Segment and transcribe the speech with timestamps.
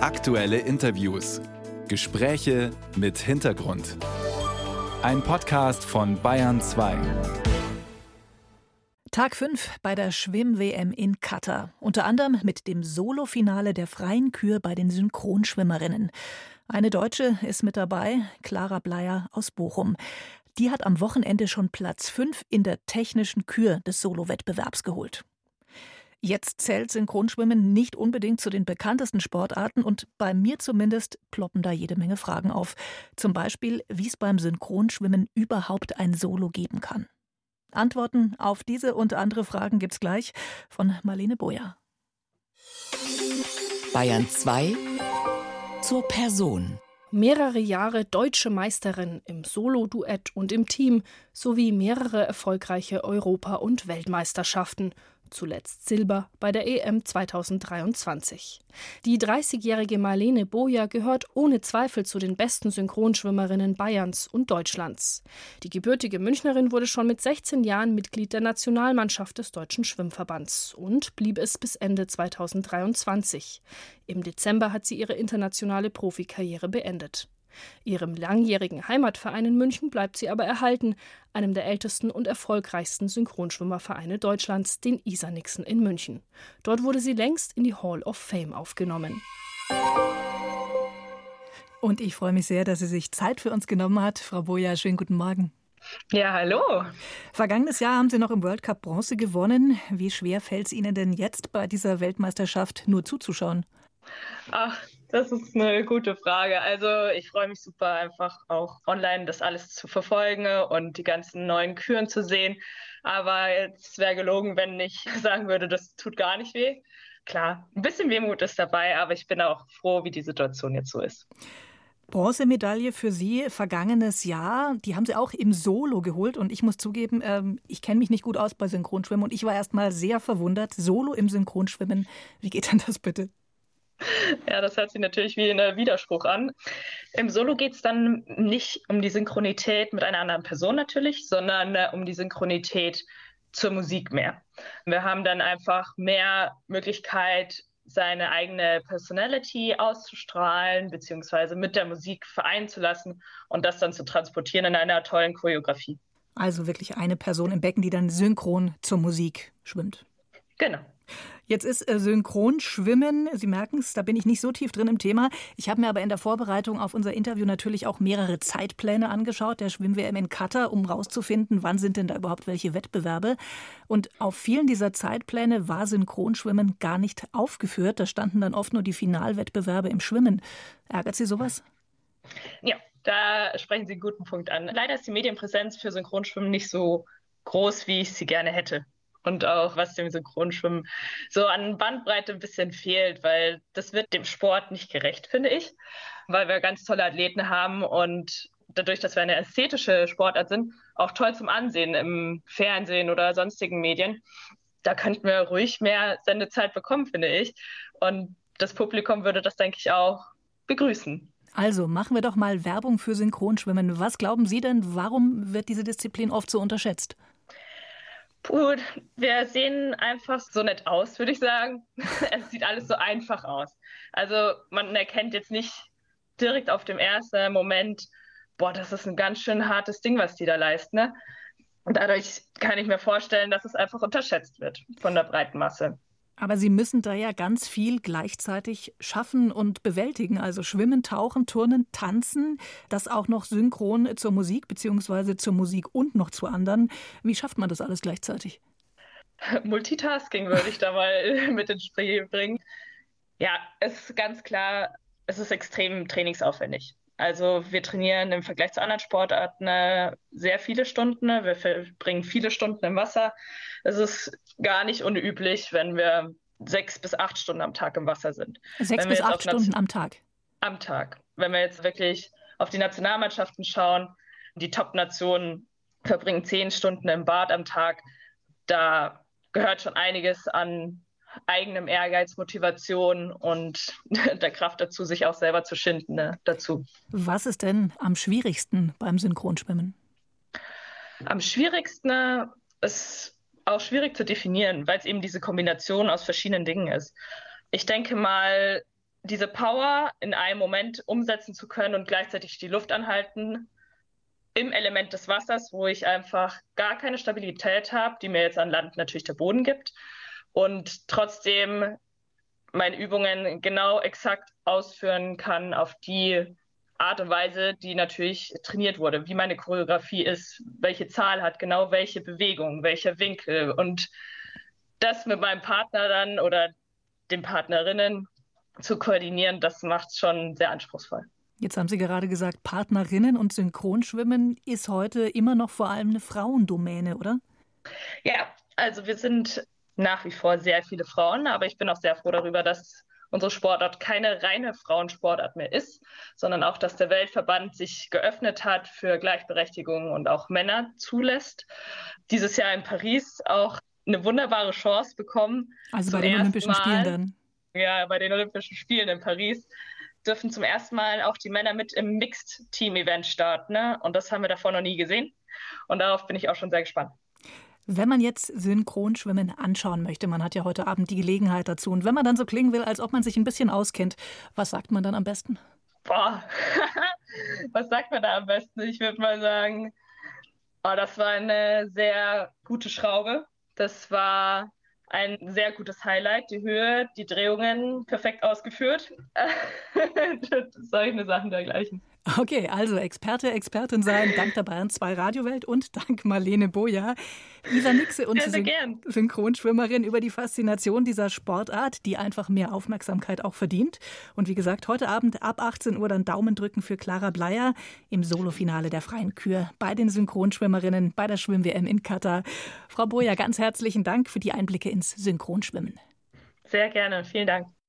[0.00, 1.40] Aktuelle Interviews.
[1.88, 3.96] Gespräche mit Hintergrund.
[5.02, 6.96] Ein Podcast von Bayern 2.
[9.10, 11.74] Tag 5 bei der Schwimm-WM in Katar.
[11.80, 16.12] Unter anderem mit dem Solofinale der freien Kür bei den Synchronschwimmerinnen.
[16.68, 19.96] Eine Deutsche ist mit dabei, Clara Bleier aus Bochum.
[20.58, 25.24] Die hat am Wochenende schon Platz 5 in der technischen Kür des Solo-Wettbewerbs geholt.
[26.20, 31.70] Jetzt zählt Synchronschwimmen nicht unbedingt zu den bekanntesten Sportarten und bei mir zumindest ploppen da
[31.70, 32.74] jede Menge Fragen auf.
[33.14, 37.06] Zum Beispiel, wie es beim Synchronschwimmen überhaupt ein Solo geben kann.
[37.70, 40.32] Antworten auf diese und andere Fragen gibt's gleich
[40.68, 41.76] von Marlene Boyer.
[43.92, 44.76] Bayern 2
[45.82, 46.78] zur Person.
[47.10, 54.92] Mehrere Jahre deutsche Meisterin im Solo-Duett und im Team sowie mehrere erfolgreiche Europa- und Weltmeisterschaften
[55.30, 58.60] zuletzt Silber bei der EM 2023.
[59.04, 65.22] Die 30-jährige Marlene Boja gehört ohne Zweifel zu den besten Synchronschwimmerinnen Bayerns und Deutschlands.
[65.62, 71.16] Die gebürtige Münchnerin wurde schon mit 16 Jahren Mitglied der Nationalmannschaft des Deutschen Schwimmverbands und
[71.16, 73.62] blieb es bis Ende 2023.
[74.06, 77.28] Im Dezember hat sie ihre internationale Profikarriere beendet.
[77.84, 80.94] Ihrem langjährigen Heimatverein in München bleibt sie aber erhalten,
[81.32, 86.22] einem der ältesten und erfolgreichsten Synchronschwimmervereine Deutschlands, den Isar-Nixon in München.
[86.62, 89.22] Dort wurde sie längst in die Hall of Fame aufgenommen.
[91.80, 94.18] Und ich freue mich sehr, dass sie sich Zeit für uns genommen hat.
[94.18, 95.52] Frau Boja, schönen guten Morgen.
[96.12, 96.60] Ja, hallo.
[97.32, 99.78] Vergangenes Jahr haben Sie noch im World Cup Bronze gewonnen.
[99.90, 103.64] Wie schwer fällt es Ihnen denn jetzt bei dieser Weltmeisterschaft nur zuzuschauen?
[104.50, 104.76] Ach,
[105.08, 106.60] das ist eine gute Frage.
[106.60, 111.46] Also ich freue mich super einfach auch online das alles zu verfolgen und die ganzen
[111.46, 112.56] neuen Küren zu sehen.
[113.02, 116.82] Aber es wäre gelogen, wenn ich sagen würde, das tut gar nicht weh.
[117.24, 120.90] Klar, ein bisschen Wehmut ist dabei, aber ich bin auch froh, wie die Situation jetzt
[120.90, 121.26] so ist.
[122.10, 124.76] Bronzemedaille für Sie vergangenes Jahr.
[124.82, 126.38] Die haben Sie auch im Solo geholt.
[126.38, 129.24] Und ich muss zugeben, ähm, ich kenne mich nicht gut aus bei Synchronschwimmen.
[129.24, 130.72] Und ich war erst mal sehr verwundert.
[130.72, 132.08] Solo im Synchronschwimmen.
[132.40, 133.28] Wie geht denn das bitte?
[134.48, 136.52] Ja, das hört sich natürlich wie ein Widerspruch an.
[137.14, 141.74] Im Solo geht es dann nicht um die Synchronität mit einer anderen Person natürlich, sondern
[141.74, 143.04] äh, um die Synchronität
[143.52, 144.40] zur Musik mehr.
[144.84, 152.68] Wir haben dann einfach mehr Möglichkeit, seine eigene Personality auszustrahlen, beziehungsweise mit der Musik vereinen
[152.68, 155.98] zu lassen und das dann zu transportieren in einer tollen Choreografie.
[156.34, 160.04] Also wirklich eine Person im Becken, die dann synchron zur Musik schwimmt.
[160.58, 160.78] Genau.
[161.48, 164.98] Jetzt ist äh, Synchronschwimmen, Sie merken es, da bin ich nicht so tief drin im
[164.98, 165.30] Thema.
[165.56, 169.60] Ich habe mir aber in der Vorbereitung auf unser Interview natürlich auch mehrere Zeitpläne angeschaut,
[169.60, 173.38] der Schwimm-WM in Katar, um rauszufinden, wann sind denn da überhaupt welche Wettbewerbe.
[173.86, 177.98] Und auf vielen dieser Zeitpläne war Synchronschwimmen gar nicht aufgeführt.
[177.98, 180.42] Da standen dann oft nur die Finalwettbewerbe im Schwimmen.
[180.90, 181.64] Ärgert Sie sowas?
[182.60, 184.66] Ja, da sprechen Sie einen guten Punkt an.
[184.66, 187.06] Leider ist die Medienpräsenz für Synchronschwimmen nicht so
[187.44, 188.84] groß, wie ich sie gerne hätte
[189.24, 190.86] und auch was dem Synchronschwimmen
[191.30, 195.74] so an Bandbreite ein bisschen fehlt, weil das wird dem Sport nicht gerecht, finde ich,
[196.28, 201.12] weil wir ganz tolle Athleten haben und dadurch, dass wir eine ästhetische Sportart sind, auch
[201.12, 204.22] toll zum Ansehen im Fernsehen oder sonstigen Medien.
[204.82, 207.54] Da könnten wir ruhig mehr Sendezeit bekommen, finde ich.
[208.00, 210.24] Und das Publikum würde das, denke ich, auch
[210.66, 211.32] begrüßen.
[211.54, 213.98] Also machen wir doch mal Werbung für Synchronschwimmen.
[213.98, 217.16] Was glauben Sie denn, warum wird diese Disziplin oft so unterschätzt?
[218.48, 218.76] Puh,
[219.16, 221.86] wir sehen einfach so nett aus, würde ich sagen.
[222.32, 223.76] es sieht alles so einfach aus.
[224.10, 225.70] Also man erkennt jetzt nicht
[226.40, 228.08] direkt auf dem ersten Moment,
[228.56, 230.96] boah, das ist ein ganz schön hartes Ding, was die da leisten.
[230.96, 231.12] Ne?
[231.84, 235.98] Und dadurch kann ich mir vorstellen, dass es einfach unterschätzt wird von der breiten Masse.
[236.38, 240.38] Aber Sie müssen da ja ganz viel gleichzeitig schaffen und bewältigen.
[240.38, 246.14] Also schwimmen, tauchen, turnen, tanzen, das auch noch synchron zur Musik beziehungsweise zur Musik und
[246.14, 246.90] noch zu anderen.
[247.22, 248.60] Wie schafft man das alles gleichzeitig?
[249.64, 252.58] Multitasking würde ich da mal mit ins Spiel bringen.
[253.38, 254.94] Ja, es ist ganz klar,
[255.26, 256.94] es ist extrem trainingsaufwendig.
[257.18, 261.26] Also wir trainieren im Vergleich zu anderen Sportarten äh, sehr viele Stunden.
[261.26, 263.34] Wir verbringen viele Stunden im Wasser.
[263.82, 268.32] Es ist gar nicht unüblich, wenn wir sechs bis acht Stunden am Tag im Wasser
[268.32, 268.60] sind.
[268.78, 270.16] Sechs bis acht Stunden am Tag?
[270.60, 271.20] Am Tag.
[271.34, 274.08] Wenn wir jetzt wirklich auf die Nationalmannschaften schauen,
[274.54, 275.68] die Top-Nationen
[276.04, 278.00] verbringen zehn Stunden im Bad am Tag.
[278.66, 281.04] Da gehört schon einiges an
[281.46, 286.84] eigenem Ehrgeiz, Motivation und der Kraft dazu, sich auch selber zu schinden ne, dazu.
[287.08, 289.94] Was ist denn am schwierigsten beim Synchronschwimmen?
[291.24, 292.50] Am schwierigsten
[292.80, 297.14] ist auch schwierig zu definieren, weil es eben diese Kombination aus verschiedenen Dingen ist.
[297.70, 298.82] Ich denke mal,
[299.22, 303.68] diese Power in einem Moment umsetzen zu können und gleichzeitig die Luft anhalten
[304.54, 308.70] im Element des Wassers, wo ich einfach gar keine Stabilität habe, die mir jetzt an
[308.70, 309.92] Land natürlich der Boden gibt
[310.52, 311.96] und trotzdem
[312.72, 316.56] meine Übungen genau exakt ausführen kann auf die
[316.98, 321.90] Art und Weise, die natürlich trainiert wurde, wie meine Choreografie ist, welche Zahl hat, genau
[321.90, 324.08] welche Bewegung, welcher Winkel und
[324.98, 326.70] das mit meinem Partner dann oder
[327.30, 328.26] den Partnerinnen
[328.80, 331.22] zu koordinieren, das macht es schon sehr anspruchsvoll.
[331.60, 336.20] Jetzt haben Sie gerade gesagt, Partnerinnen und Synchronschwimmen ist heute immer noch vor allem eine
[336.20, 337.38] Frauendomäne, oder?
[338.22, 338.46] Ja,
[338.76, 339.64] also wir sind
[339.98, 343.50] nach wie vor sehr viele Frauen, aber ich bin auch sehr froh darüber, dass unsere
[343.50, 346.02] Sportart keine reine Frauensportart mehr ist,
[346.36, 351.66] sondern auch, dass der Weltverband sich geöffnet hat für Gleichberechtigung und auch Männer zulässt.
[352.30, 355.74] Dieses Jahr in Paris auch eine wunderbare Chance bekommen.
[355.92, 357.34] Also bei den Olympischen Mal, Spielen dann.
[357.74, 359.68] Ja, bei den Olympischen Spielen in Paris
[360.26, 363.72] dürfen zum ersten Mal auch die Männer mit im Mixed-Team-Event starten.
[363.74, 363.98] Ne?
[364.02, 365.34] Und das haben wir davor noch nie gesehen.
[365.88, 367.10] Und darauf bin ich auch schon sehr gespannt.
[367.90, 372.04] Wenn man jetzt Synchronschwimmen anschauen möchte, man hat ja heute Abend die Gelegenheit dazu, und
[372.04, 374.14] wenn man dann so klingen will, als ob man sich ein bisschen auskennt,
[374.54, 375.58] was sagt man dann am besten?
[376.04, 376.44] Boah,
[377.72, 378.82] was sagt man da am besten?
[378.82, 379.94] Ich würde mal sagen,
[380.84, 383.46] oh, das war eine sehr gute Schraube.
[383.74, 384.70] Das war
[385.08, 386.50] ein sehr gutes Highlight.
[386.50, 389.10] Die Höhe, die Drehungen perfekt ausgeführt.
[390.74, 392.02] Solche Sachen dergleichen.
[392.36, 397.14] Okay, also Experte, Expertin sein, dank der Bayern 2 Radiowelt und dank Marlene Boja.
[397.72, 399.00] Isa Nixe, unsere Syn.
[399.06, 403.98] Synchronschwimmerin, über die Faszination dieser Sportart, die einfach mehr Aufmerksamkeit auch verdient.
[404.36, 407.74] Und wie gesagt, heute Abend ab 18 Uhr dann Daumen drücken für Clara Bleier
[408.10, 412.42] im Solofinale der Freien Kür bei den Synchronschwimmerinnen bei der Schwimm-WM in Katar.
[412.88, 415.98] Frau Boja, ganz herzlichen Dank für die Einblicke ins Synchronschwimmen.
[416.64, 417.77] Sehr gerne, vielen Dank.